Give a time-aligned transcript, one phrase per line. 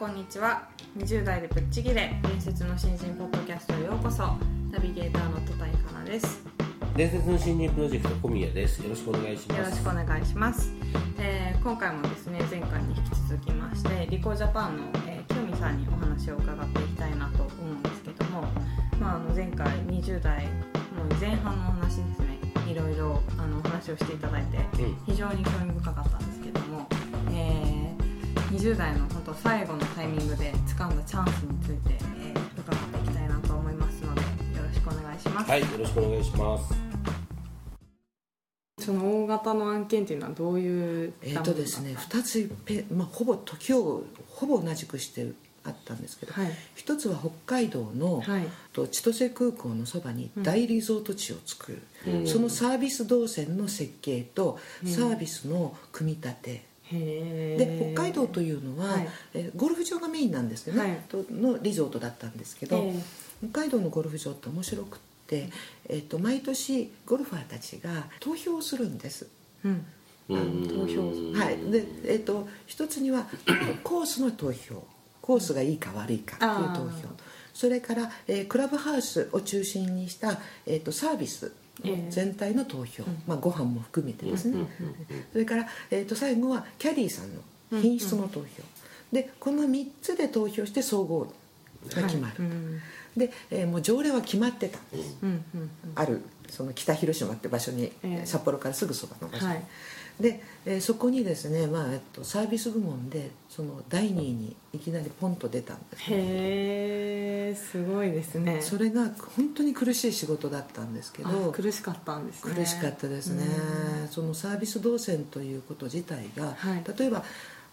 [0.00, 0.66] こんにちは。
[0.96, 4.22] 20代でぶっちぎれ伝説の新人ポッドキャストへようこそ。
[4.72, 6.42] ナビゲーターの戸谷香奈です。
[6.96, 8.82] 伝説の新人プロジェクト小宮です。
[8.82, 9.58] よろしくお願いします。
[9.58, 10.72] よろしくお願いします、
[11.18, 18.40] えー今回もですね前回に引き続きましてリコージャパンの、えー、清美さんにお話を伺っていきたいなと思うんですけども、
[18.98, 24.96] まあ、あの前回20代もう前半のお話ですねいろいろあのお話をしていただいてうん。
[25.04, 26.86] 非常に興味深かったんですけども、
[27.28, 27.89] えー
[28.50, 36.74] 20代の本当最後のタイミングで掴んだチャンスについて、えー伺っていきたいなと思いますのでよろしくお願いします、はいよろしくお願いします。
[38.78, 45.32] その大型の案件っていうのはどういうえーとですね、2ついっぺん、まあ、ほぼ時をほぼ同じくして
[45.64, 46.50] あったんですけど、はい。
[46.74, 48.46] 一つは北海道の、はい。
[48.72, 52.26] と千歳空港のそばに大リゾート地を作る、うん。
[52.26, 59.08] そのサービス動線の設計とサービスの組み立て、へで北海道というのは、はい。
[59.34, 61.00] えーゴルフ場がメインなんですけどね、はい。
[61.08, 62.94] とのリゾートだったんですけど、え
[63.50, 65.48] 北海道のゴルフ場って面白くって、
[65.88, 69.28] えー、と毎年ゴルファーたちが投票をするんです。
[69.64, 69.86] うん。
[70.28, 71.08] 投票。
[71.38, 71.56] はい。
[71.70, 73.28] でえっ、と一つには
[73.84, 74.84] コースの投票。
[75.20, 77.08] コースがいいか悪いかっていう投票。
[77.54, 81.46] それから、えークラブハウスを中心にした、えー、とサービス。
[81.46, 81.69] ええ
[82.10, 84.68] 全体の投票、まあ、ご飯も含めてですね、うんうん
[85.32, 88.46] それから、えー、と最後はキャディーさんの品質の投票、
[89.12, 91.32] でこの3つで投票して総合
[91.88, 92.80] が決まる、うん。
[93.16, 95.44] で、えーもう条例は決まってたんです、うん。
[95.54, 98.26] うんあるその北広島って場所に、ええ。
[98.26, 99.46] 札幌からすぐそばの場所。
[99.46, 99.64] に、はい。
[100.20, 106.16] で、えーそこにですね、まあえっと、サービス部門でその第2位にいきなりポンと出たんですね。
[106.16, 106.89] へえ
[107.60, 108.60] すごいですね。
[108.62, 112.54] それが本当に苦しい仕事だったんですけあど苦しかったんですね。
[112.54, 113.44] 苦しかったですね。
[114.10, 116.84] そのサービス動線ということ自体が、はい。
[116.98, 117.22] 例えば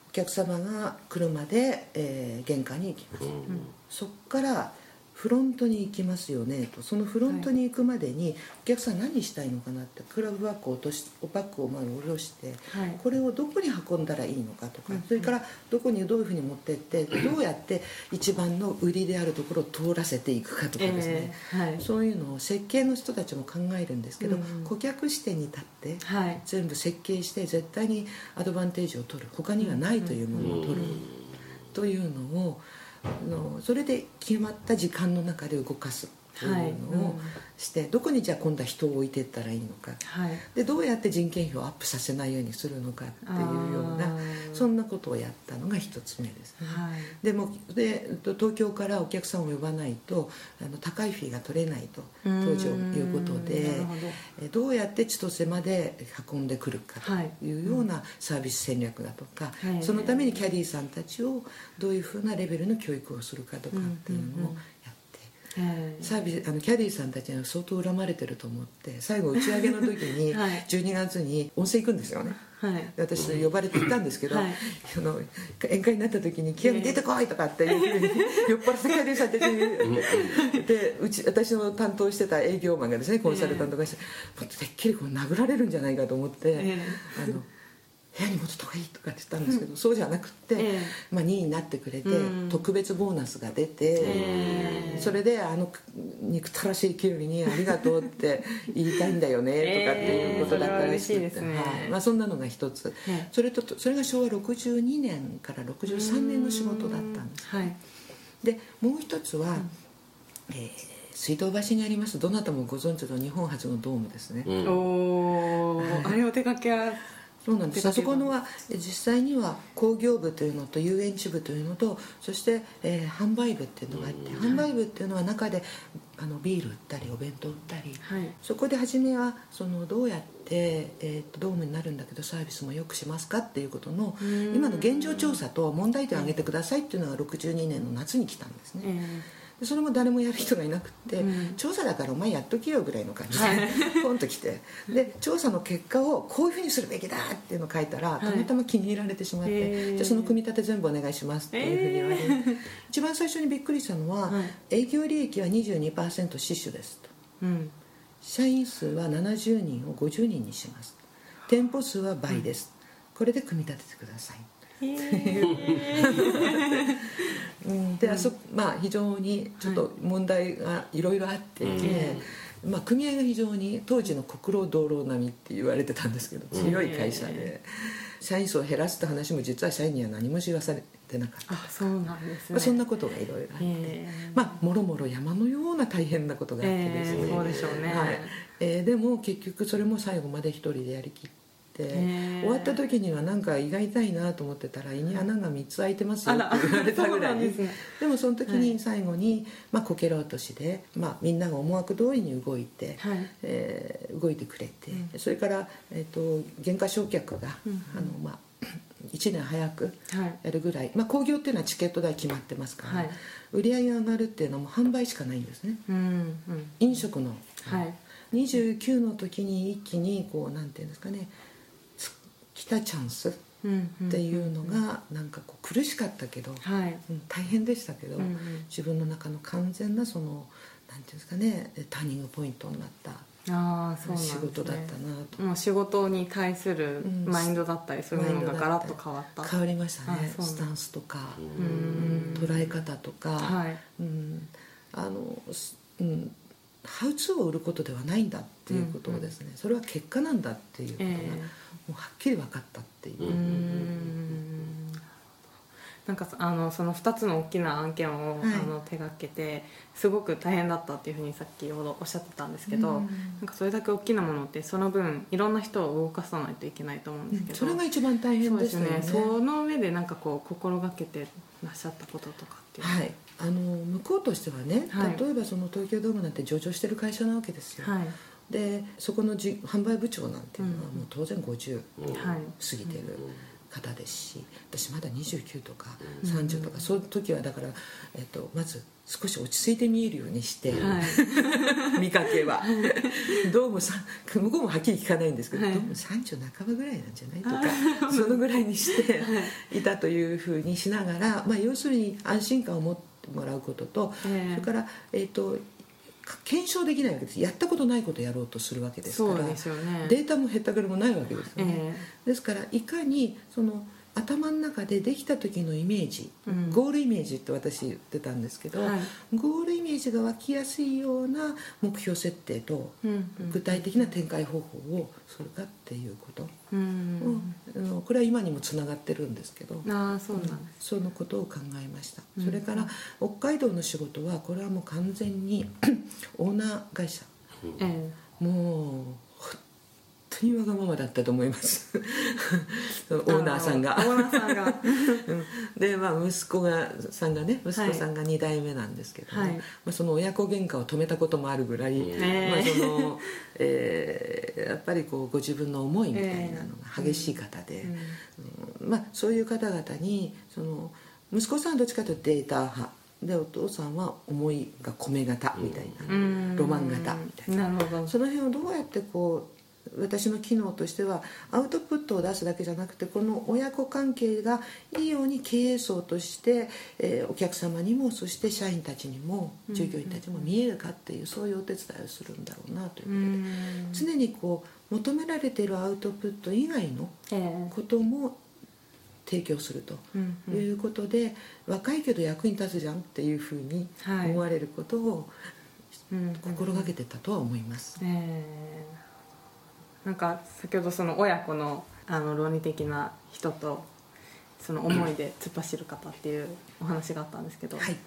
[0.09, 3.67] お客様が車で、えー玄関に行きます、うん。
[3.89, 4.71] そこから
[5.17, 6.83] フロントに行きますよねと。
[6.83, 12.99] そのフロントに行くまでにお客さん何したいのかなってクラブバッグを落としバッグをまあ下ろして、はい。
[13.01, 15.01] これをどこに運んだらいいのかとか、うん。
[15.07, 21.81] それからどこにどういうふうに持ってってどうやって一番の売りであるところを通らせていくかとかですね、えーはい。
[21.81, 24.63] そういうのを設計の人たちも考えるんですけど、うん。
[24.65, 26.41] 顧客視点に立ってはい。
[26.45, 28.05] 全部設計して絶対に
[28.35, 29.29] アドバンテージを取る。
[29.35, 30.81] 他にはないというものを取る、
[31.73, 32.76] というのをあ
[33.29, 36.07] のそれで決まった時間の中で動かす。
[36.39, 37.19] というはいのをうん
[37.57, 39.91] して、どこにじゃあ今度は人を置いていったらいいのか。
[40.05, 40.31] はい。
[40.53, 44.15] でどうやって人件費をアップさせないようにするのかっていうような
[44.53, 46.55] そんなことをやったのが一つ目です。
[46.61, 46.67] ね。
[46.67, 47.25] はい。
[47.25, 50.29] でもで東京からお客さんを呼ばないと
[50.61, 54.45] あの高いフィーが取れないと当時はいうことでど。
[54.45, 55.97] えどうやって千歳まで
[56.31, 57.31] 運んでくるかはい。
[57.39, 59.83] というようなサービス戦略だとか、はい。
[59.83, 61.43] そのためにキャディーさんたちを
[61.79, 64.55] どういうふうなレベルの教育をするかとかっていうのを
[66.01, 70.65] サービスあのキャディーさんたちには相当恨まれてると思って最後打ち上げの時に はい。
[70.67, 72.73] 12月に温泉行くんですよね、はい。
[72.95, 74.45] で私呼ばれて行ったんですけど、はい。
[74.97, 75.19] あの
[75.63, 78.09] 宴会になった時に「清美出てこい!」とかっていうふうに
[78.49, 83.97] 酔っ払ったキャディーさんたちにでうち私の担当してた営業マンがですねコンサルタントがして、
[84.39, 86.77] もっとてっきりこう殴られるんじゃないかと思って、え。
[87.23, 87.41] あの
[88.17, 90.79] 部屋に戻った方がいいとかって言ったんですけど、そうじゃなくって、ええ。
[91.11, 92.49] まあ、2位になってくれて、うん。
[92.49, 94.97] 特別ボーナスが出て、ええ。
[94.99, 95.71] それであの
[96.21, 98.43] 憎たらしいキュウリに「ありがとう」って
[98.73, 101.55] 言いたいんだよねとかっていうことだったらしくて、ええそね。
[101.55, 101.89] はい。
[101.89, 107.45] まあ、そんなのが一つ、ねそれとそれが昭和62年から63年の仕事だったんです。
[107.47, 107.75] はい。
[108.43, 109.57] でもう一つは、
[110.49, 114.67] えー水道橋にありますどなたもご存知の日本初のドームですね、うん。
[114.67, 116.93] おおあれお手掛けは
[117.47, 117.91] そうなんです。
[117.93, 125.63] そこのはえ実際には工業部というのと遊園地部というのとそして、えー販売部っていうのがあって、販売部っていうのは中で
[126.17, 128.33] あのビール売ったりお弁当売ったり、はい。
[128.41, 134.53] そこで初めはそのどうやって、えーとドームになるんだけどサービスもよくしますかっていうことのうん。
[134.53, 138.83] 今の現状調査と問題点を挙げてくださいっていうのが62年の夏に来たんですね。
[138.85, 141.55] えでそれも誰もやる人がいなくって、うん。
[141.55, 143.59] 調査だからお前やっときよぐらいの感じで、はい。
[144.03, 144.61] ポンと来て。
[144.87, 148.25] で調査の結果をこういうふうにするべきだっていうのを書いたらい。
[148.25, 152.59] たまたま気に入られてしまって、じゃあその組み立て全部お願いしますっていうふうに言われて、
[152.89, 154.75] 一番最初にびっくりしたのは、はい。
[154.75, 157.09] 営業利益は22%死守ですと。
[157.41, 157.71] うん。
[158.21, 160.95] 社員数は70人を50人にします。
[161.47, 162.73] 店舗数は倍です、
[163.15, 164.37] これで組み立ててください。
[164.37, 164.45] うん、
[167.99, 172.15] であそまあ非常にちょっと問題がいろいろあっていて、
[172.65, 177.61] まあ、組合が非常に当時の国労道路並みって言われてたんですけど強い会社で、
[178.19, 182.55] 社員数を減らすって話も実は社員には何も知らされてなかった、あそうなんですね。
[182.55, 187.93] まあ、そんなことがいろいろあって、えまあもろもろ山のような大変なことがあってですね、えーそうでしょうね。
[187.93, 188.19] はい。
[188.59, 191.29] えーでも結局それも最後まで一人でやりきっ
[191.77, 192.37] て。
[192.41, 197.39] 終わった時にはなんか胃が痛いなと思ってたら胃に穴が3つ開いてますよって言われたぐらい。
[197.39, 197.69] ですね
[197.99, 203.29] でもその時に最後に、まあ、こけら落としで、まあ、みんなが思惑通りに動いて、はい。
[203.43, 208.65] えー動いてくれて、それから、えー、と減価償却が、うんあのまあ、
[209.13, 210.39] 1年早くはい。
[210.43, 213.09] やるぐらい、まあ、興行っていうのはチケット代決まってますから、はい。
[213.53, 215.75] 売り上げが上がるっていうのはもう販売しかないんですね。
[215.89, 215.99] うんう
[216.53, 216.69] ん。
[216.79, 217.35] 飲食の、
[217.65, 217.93] はい。
[218.33, 221.46] 29の時に一気にこうなんていうんですかねつ
[222.57, 223.31] 来たチャンスっ
[224.09, 226.97] ていうのがなんかこう苦しかったけど、はい。
[227.11, 228.65] うん大変でしたけど、うんうん。
[228.67, 230.43] 自分の中の完全なその
[230.89, 233.11] なんていうんですかねターニングポイントになった
[233.49, 235.43] ああそうね、仕事だったなと。
[235.43, 237.25] もう仕事に対するうん。
[237.25, 239.43] マインドだったりそういうものがガラッと変わった。
[239.43, 240.33] 変わりましたね。
[240.39, 243.77] スタンスとか、うん捉え方とか、はい。
[243.99, 244.47] うん、
[244.93, 246.35] あの、すうん、
[246.87, 251.19] ハウツーを売ることではないんだっていうことをですね、それは結果なんだっていうことが、えも
[251.89, 254.47] うはっきり分かったっていう、うーん。
[256.07, 258.53] なんかあのその2つの大きな案件を、はい。
[258.53, 263.09] あの手がけてすごく大変だったっていうふうにさっきほどおっしゃってたんですけど、うん。
[263.39, 269.03] なんかそれだけ大きなものってその分いろんな人を動かさないといけないと思うんですけど、それが一番大変ですねね。
[269.03, 271.27] その上でなんかこう心がけて
[271.63, 275.15] らっしゃったこととかっていうのははい、あの向こうとしてはね、はい。
[275.19, 278.07] 例えばその東京ドームなんて上場してる会社なわけですよ、はい。
[278.49, 280.97] でそこのじ販売部長なんていうのはうん。
[280.97, 281.83] もう当然50はい。
[282.15, 283.17] 過ぎてる
[283.69, 285.89] 方ですし私まだ29とか
[286.23, 287.67] 30とか、そういう時はだから、
[288.15, 291.03] えっと、まず少し落ち着いて見えるようにして、はい。
[291.99, 292.63] 見かけは。
[293.53, 293.93] どうもさ
[294.33, 295.73] 向こうもはっきり聞かないんですけど、はい。
[295.75, 297.49] どうも30半ばぐらいなんじゃないと
[298.01, 299.21] かそのぐらいにして
[299.71, 299.81] い。
[299.81, 304.55] たというふうにしながら、まあ、要するに安心感を持ってもらうことと、ええ。
[304.55, 305.57] それから、えっと
[306.43, 307.39] 検証できないわけです。
[307.39, 309.55] やったことないことをやろうとするわけですからね
[310.09, 311.93] データもへったくれもないわけですよね、
[312.25, 316.69] えですからいかにその頭の中でできた時のイメージ、うん。
[316.71, 318.99] ゴールイメージって私言ってたんですけど、はい。
[319.35, 322.91] ゴールイメージが湧きやすいような目標設定と
[323.51, 326.79] 具体的な展開方法をするかっていうこと、うん
[327.75, 332.87] うんこれは今にもつながってるんですけど、ああそうなんそのことを考えました、うんそれから
[333.17, 335.69] 北海道の仕事はこれはもう完全に
[336.37, 337.23] オーナー会社。
[337.79, 339.26] えもう本
[340.39, 341.97] 当にわがままだったと思います。
[343.09, 343.99] オーナーさんが。
[343.99, 344.81] あのオーナーさんが。
[345.27, 345.43] うん。
[345.77, 349.51] でまあ息子がさんがね息子さんが2代目なんですけども、はい。
[349.53, 353.19] まあ、その親子喧嘩を止めたこともあるぐらい、ねまあその
[353.55, 357.85] えーやっぱりこうご自分の思いみたいなのが激しい方で、
[358.81, 358.89] うん。
[358.89, 360.91] まあ、そういう方々にその
[361.31, 362.89] 息子さんはどっちかというとデータ派。
[363.23, 366.55] でお父さんは思いが米型みたいな、うん。
[366.55, 367.67] ロマン型みたいな。
[367.67, 368.07] なるほど。
[368.07, 369.56] その辺をどうやってこう
[369.99, 374.61] 私の機能としてはアウトプットを出すだけじゃなくてこの親子関係が
[374.97, 383.43] いいように経営層として、えーお客様にもそして社員たちにも従業員たちも見えるかっていう、そういうお手伝いをするんだろうなというう
[383.91, 384.13] ことで、ん。
[384.13, 387.71] 常にこう求められているアウトプット以外のええ。
[387.75, 388.37] ことも
[389.25, 389.97] 提供すると
[390.51, 391.35] いうことで、
[391.67, 394.31] 若いけど役に立つじゃんっていうふうにはい。
[394.31, 395.29] 思われることを
[396.11, 396.35] うん。
[396.41, 397.99] 心がけてたとは思います。
[398.01, 399.06] ええ
[400.07, 403.83] なんか先ほどその親子のあの論理的な人と
[404.57, 406.47] その思いで突っ走る方っていう
[406.81, 407.97] お話があったんですけど、はい。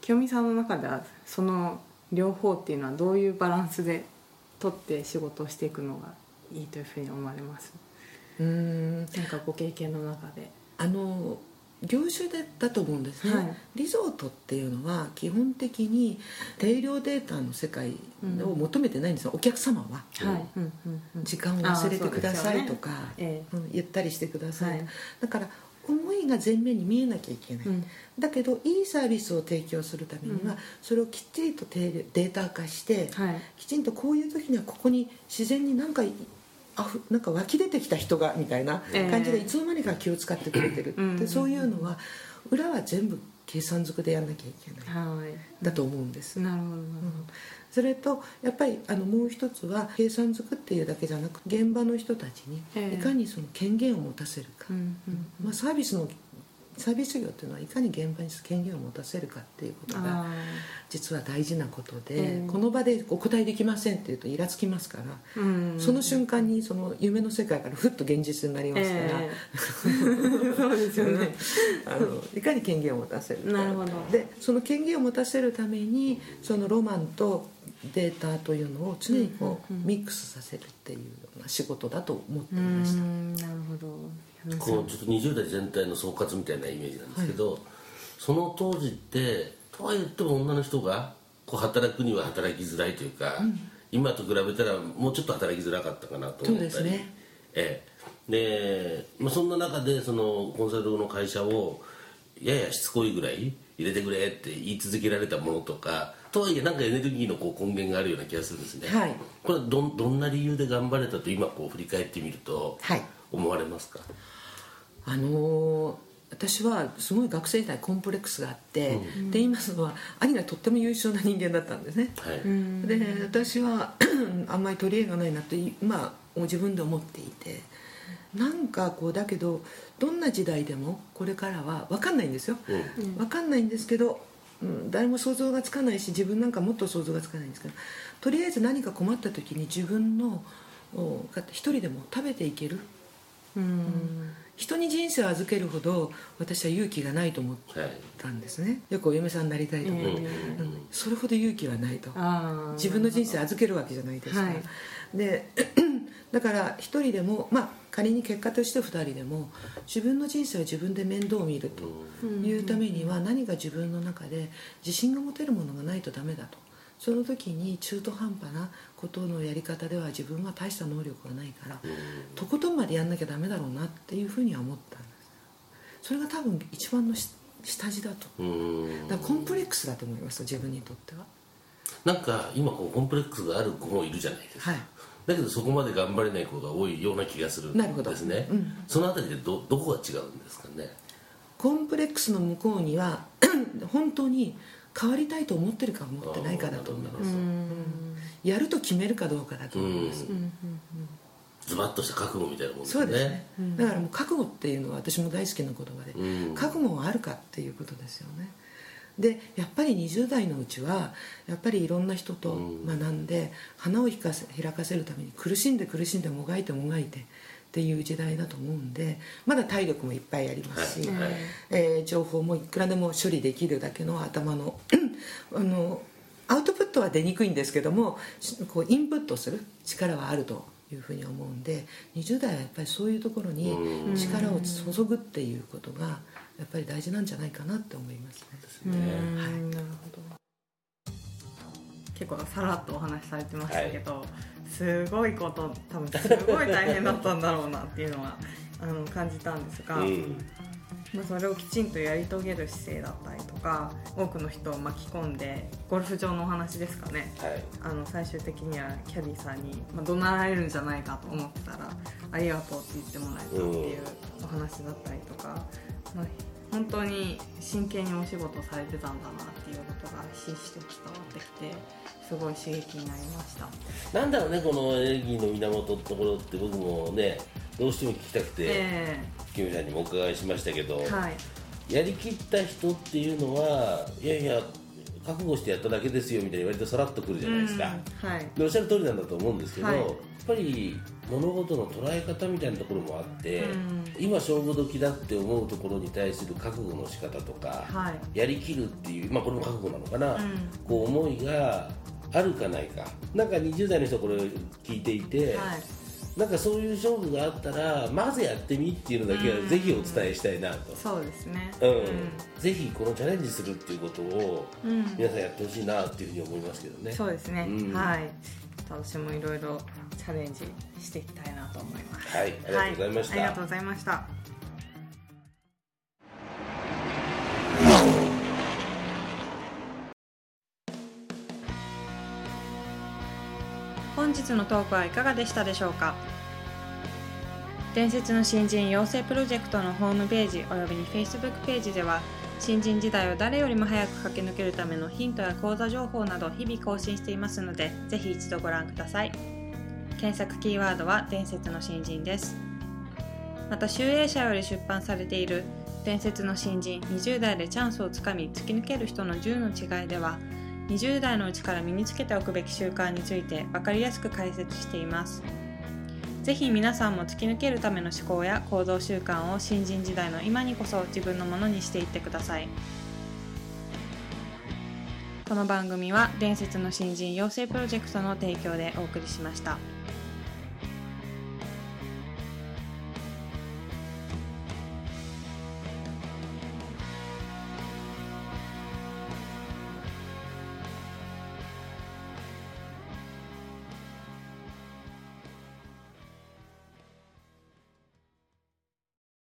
[0.00, 1.78] 清美さんの中ではその
[2.10, 4.06] 両方っていうのはどういうバランスで
[4.58, 6.08] 取って仕事をしていくのが
[6.50, 7.74] いいというふうに思われます？
[8.38, 8.98] うーん。
[9.00, 10.50] なんかご経験の中で。
[10.78, 11.36] あの
[11.82, 13.56] 業種でだと思うんですね、はい。
[13.74, 16.20] リゾートっていうのは基本的に
[16.58, 17.94] 定量データの世界
[18.42, 20.04] を求めてないんですよ、お客様は。
[20.26, 21.24] はい、うんうんうん。
[21.24, 22.94] 時間を忘れてくださいとか、ね。
[23.18, 24.86] えうんゆったりしてください、はい。
[25.20, 25.48] だから
[25.88, 27.84] 思いが前面に見えなきゃいけない、うん。
[28.18, 30.58] だけどいいサービスを提供するためには、うん。
[30.82, 33.40] それをきっちりとデータ化して、はい。
[33.56, 36.02] きちんとこういう時にはここに自然になんか
[36.76, 41.16] あふなんか湧き出てきた人がみたいな感じでええいつの間にか気を使ってくれてる、うん。
[41.16, 41.98] でそういうのは
[42.50, 45.34] 裏は全部計算づくでやんなきゃいけない、はい。
[45.64, 46.84] だと思うんです、なるほどなる
[47.70, 52.94] それとやっぱりあのもう一つは計算づくっていうだけじゃなく現場の人たちにええ。
[52.96, 55.26] いかにその権限を持たせるか、ほどうんうん。
[55.44, 56.08] まあ、サービスの
[56.76, 60.26] サービス業っていうのはいかに現場に権限を持たせるかっていうことがあ
[60.88, 65.04] 実は大事なことで、ええこの場でお答えできませんって言うとイラつきますから、
[65.78, 69.30] その瞬間にその夢の世界からふっと現実になりますから、ええ。
[70.56, 71.34] そうですよね。
[71.86, 73.52] あのいかに権限を持たせるか。
[73.52, 73.92] なるほど。
[74.10, 77.48] でその権限を持たせるためにそのロマンと
[77.94, 81.04] データというのを常にこう、ミックスさせるっていうよ
[81.38, 83.96] うな仕事だと思ってういました、んなるほど
[84.58, 87.58] こうちょっと20代全体の総括みたいなイメージなんですけど、
[88.18, 91.14] その当時ってとは言っても女の人が
[91.46, 93.34] こう働くには働きづらいというか、
[93.92, 96.70] 今と比べたらもうちょっと働きづらかったかなと思ったり。
[96.70, 97.14] そうですね。
[97.54, 97.90] ええ。
[98.30, 101.82] で、まあ、そんな中でそのコンサルの会社を
[102.40, 109.14] ややしつこいぐらい入れてくれって言い続けられたものとかとはいえなんかエネルギーのこう根源があるような気がするんですね、はい。
[109.42, 114.00] これはどんどんな理由で頑張れたと今こう振り返ってみるとはい思われますか、
[115.06, 119.00] あのー私はすごい学生時代コンプレックスがあって、で
[119.32, 123.94] 言いますのは兄がとっても優秀な人間だったんですね、はい、で私は
[124.48, 127.60] あんまり取り柄がないなとまあ自分で思っていて
[128.34, 129.60] なんかこうだけど
[129.98, 133.14] どんな時代でもこれからは分かんないんですよ、うん。
[133.16, 134.20] 分かんないんですけど、
[134.62, 137.74] うん、誰も想像がつかないし自分なんかもっと想像がつかないんですけど
[138.20, 140.44] とりあえず何か困った時に自分の
[140.94, 142.78] お一人でも食べていける
[143.56, 144.30] うん。
[144.56, 148.82] 人に人生を預けるほど私は勇気がないと思っはいたんですね。
[148.90, 152.10] よくお嫁さんになりたいとか、えうんそれほど勇気はないと。
[152.74, 154.62] 自分の人生預けるわけじゃないですか、はい。
[155.14, 155.48] で
[156.30, 159.50] だから一人でもまあ仮に結果として二人でも
[159.86, 164.50] 自分の人生を自分で面倒を見るというためには何か自分の中で
[164.84, 166.58] 自信が持てるものがないとダメだと
[167.00, 171.80] その時に中途半端なことのやり方では自分は大した能力がないから
[172.34, 175.08] とことんまでやんなきゃダメだろうなっていうふうには思ったんで
[176.02, 176.08] す。
[176.08, 177.30] それが多分一番のし
[177.64, 178.26] 下地だと。
[178.38, 179.08] うん。
[179.08, 181.24] だからコンプレックスだと思います自分にとっては。
[182.04, 184.80] なんか今こうコンプレックスがある子もいるじゃないですか、はい。
[185.26, 188.72] だけどそこまで頑張れない子が多いような気がするんですね、うん。
[188.86, 190.90] そのあたりでどどこが違うんですかね？
[191.56, 193.24] コンプレックスの向こうには
[193.92, 194.56] 本当に
[195.00, 197.34] 変わりたいと思ってるか思ってないかだと思います。
[198.44, 200.26] やると決めるかどうかだと思います。
[201.66, 203.04] ズバッとした覚悟みたいなもんですね。
[203.04, 206.54] そうですね、だからもう覚悟っていうのは私も大好きな言葉で、うん。
[206.54, 208.50] 覚悟があるかっていうことですよね。
[209.18, 211.12] でやっぱり20代のうちは
[211.46, 217.26] やっぱりいろんな人と学んで、花を開かせ開かせるために苦しんで苦しんでもがいてもがいて
[217.70, 221.18] っていう時代だと思うんでまだ体力もいっぱいありますし、はい。
[221.22, 221.32] はい。
[221.70, 224.78] えー情報もいくらでも処理できるだけの頭の
[225.54, 226.02] あの
[226.48, 231.86] アウトプットは出にくいんですけどもしこうインプットする力はあるというふうに思うんで
[232.16, 233.78] 20代はやっぱりそういうところに
[234.16, 236.18] 力を注ぐっていうことが
[236.58, 238.48] やっぱり大事なんじゃないかなって思いますね。
[238.86, 239.70] うん。
[239.70, 240.40] なるほど。
[242.14, 244.26] 結構さらっとお話しされてましたけど、
[244.70, 248.36] すごいこと多分すごい大変だったんだろうなっていうのは
[248.80, 250.36] あの感じたんですが、うん。
[251.12, 257.32] まあ、それをきちんとやり遂げる姿勢だったりとか多くの人を巻き込んでゴルフ場のお話ですかね。
[257.38, 257.64] はい。
[257.82, 261.90] あの最終的にはキャディーさんに、まあ、怒鳴られるんじゃないかと思ってたら
[262.30, 263.98] ありがとうって言ってもらえたっていう
[264.44, 265.66] お話だったりとか、
[266.14, 266.26] まあ、
[266.70, 269.59] 本当に真剣にお仕事されてたんだなって
[270.02, 271.74] ことがひしひしと伝わってきて
[272.28, 273.68] すごい刺激になりました。
[274.18, 277.38] なんだろうねこのエネルギーの源のところって僕もね
[277.78, 281.32] どうしても聞きたくて、えキムさんにもお伺いしましたけど、えはい
[281.92, 284.60] やりきった人っていうのはいやいや
[285.30, 287.84] 覚悟してやっただけですよみたいに割とさらっとくるじゃないですか、
[288.22, 290.98] うんはいでおっしゃる通りなんだと思うんですけど、はいやっぱり
[291.30, 301.88] 物事の捉え方みたいなところもあって、うん今勝負時だって思うところに対する覚悟の仕方とか、はいやりきるっていう、まあ、これも覚悟なのかな、うんこう思いが
[302.32, 303.06] あるかないか。
[303.34, 304.38] なんか20代の人これを
[304.82, 305.82] 聞いていて、はい
[306.36, 311.70] なんかそういう勝負があったらまずやってみっていうのだけはぜひお伝えしたいなと、そうですね。
[311.80, 312.60] うん。
[312.60, 315.04] ぜひこのチャレンジするっていうことをうん。
[315.16, 317.12] 皆さんやってほしいなっていうふうに思いますけどね。
[317.12, 317.92] そうですね、うん。
[317.92, 318.30] はい。
[318.88, 319.78] 私もいろいろ
[320.16, 320.64] チャレンジ
[321.00, 322.36] していきたいなと思います。
[322.36, 322.54] はい。
[322.66, 323.36] ありがとうございました。
[323.36, 324.39] はありがとうございました
[334.20, 336.14] 本日のトークはいかがでしたでしょうか？
[337.94, 342.20] 伝説の新人養成プロジェクトのホームページおよびに Facebook ページでは
[342.58, 349.32] 新人時代を誰よりも早く駆け抜けるためのヒントや講座情報など日々更新していますのでぜひ一度ご覧ください。
[350.20, 352.54] 検索キーワードは伝説の新人です。
[353.70, 355.64] また集英社より出版されている
[356.04, 360.38] 伝説の新人20代でチャンスをつかみ突き抜ける人の10の違いでは
[360.90, 365.42] 20代のうちから身につけておくべき習慣について分かりやすく解説しています
[366.42, 372.68] ぜひ皆さんも突き抜けるための思考や行動習慣を新人時代の今にこそ自分のものにしていってください
[375.48, 379.99] この番組は伝説の新人養成プロジェクトの提供でお送りしました。